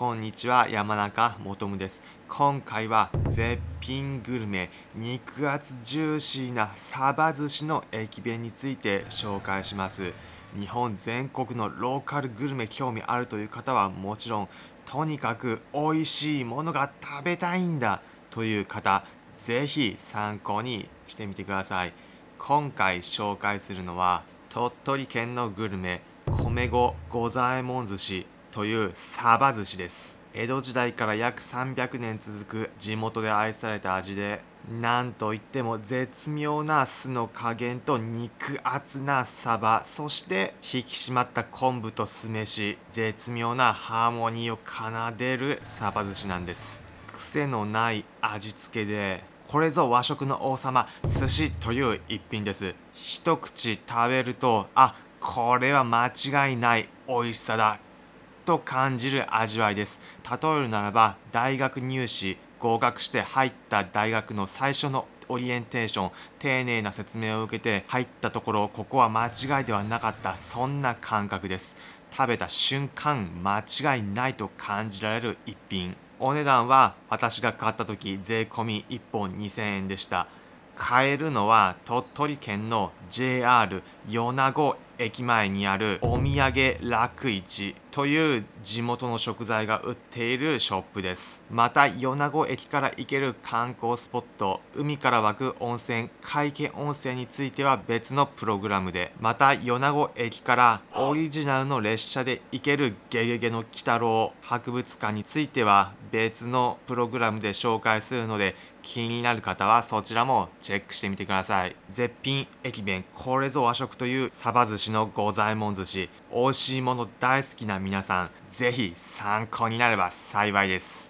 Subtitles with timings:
[0.00, 2.02] こんにちは山中もとむです。
[2.26, 10.14] 今回は絶品グルメ肉厚ジューシーなサバ寿司の駅弁について紹介します。
[10.58, 14.48] 日本全国のローカルグルメ興味あるという方はもちろん
[14.86, 19.04] とにかく美味しいものが食べたいんだという方
[19.36, 21.92] ぜひ参考にしてみてください。
[22.38, 28.26] 今回紹介するのは鳥取県のグルメ米子五左衛門寿司。
[28.50, 30.18] というサバ寿司です。
[30.32, 34.40] 江戸時代から約300年続く地元で愛された味で
[34.80, 46.84] なんといっても絶妙な酢の加減と肉厚なサバそして引き締まった昆布と酢飯絶妙なハーモニーを奏でるサバ寿司なんです。
[47.16, 52.74] 癖のない味付けでこれぞ和食の王様寿司という一品です。
[52.94, 57.80] 一口食べるとあこれは間違いない美味しさだ
[58.50, 60.00] と感じる味わいです。
[60.28, 71.76] 例えるならば大学入試合格して入った大学の最初のオリエンテーション丁寧な説明を受けて入ったところここは間違いではなかったそんな感覚です。
[72.10, 75.96] 食べた瞬間間違いないと感じられる一品。
[76.18, 80.26] お値段は私が買った時税込1本2000円でした。
[80.74, 91.42] 買えるのは鳥取県の JR 米子駅前にあるお土産楽市という地元の食材が売っているショップです。
[91.50, 111.74] また米子駅から行ける観光スポット海から湧く温泉海家温泉については別のプログラムでまた米子駅からオリジナルの列車で行けるゲゲゲの鬼太郎博物館については別のプログラムで紹介するので気になる方はそちらもチェックしてみてください。
[111.88, 121.09] 絶品駅弁これぞ和食というサバ寿司の五左衛門寿司美味しいもの大好きな皆さん是非参考になれば幸いです。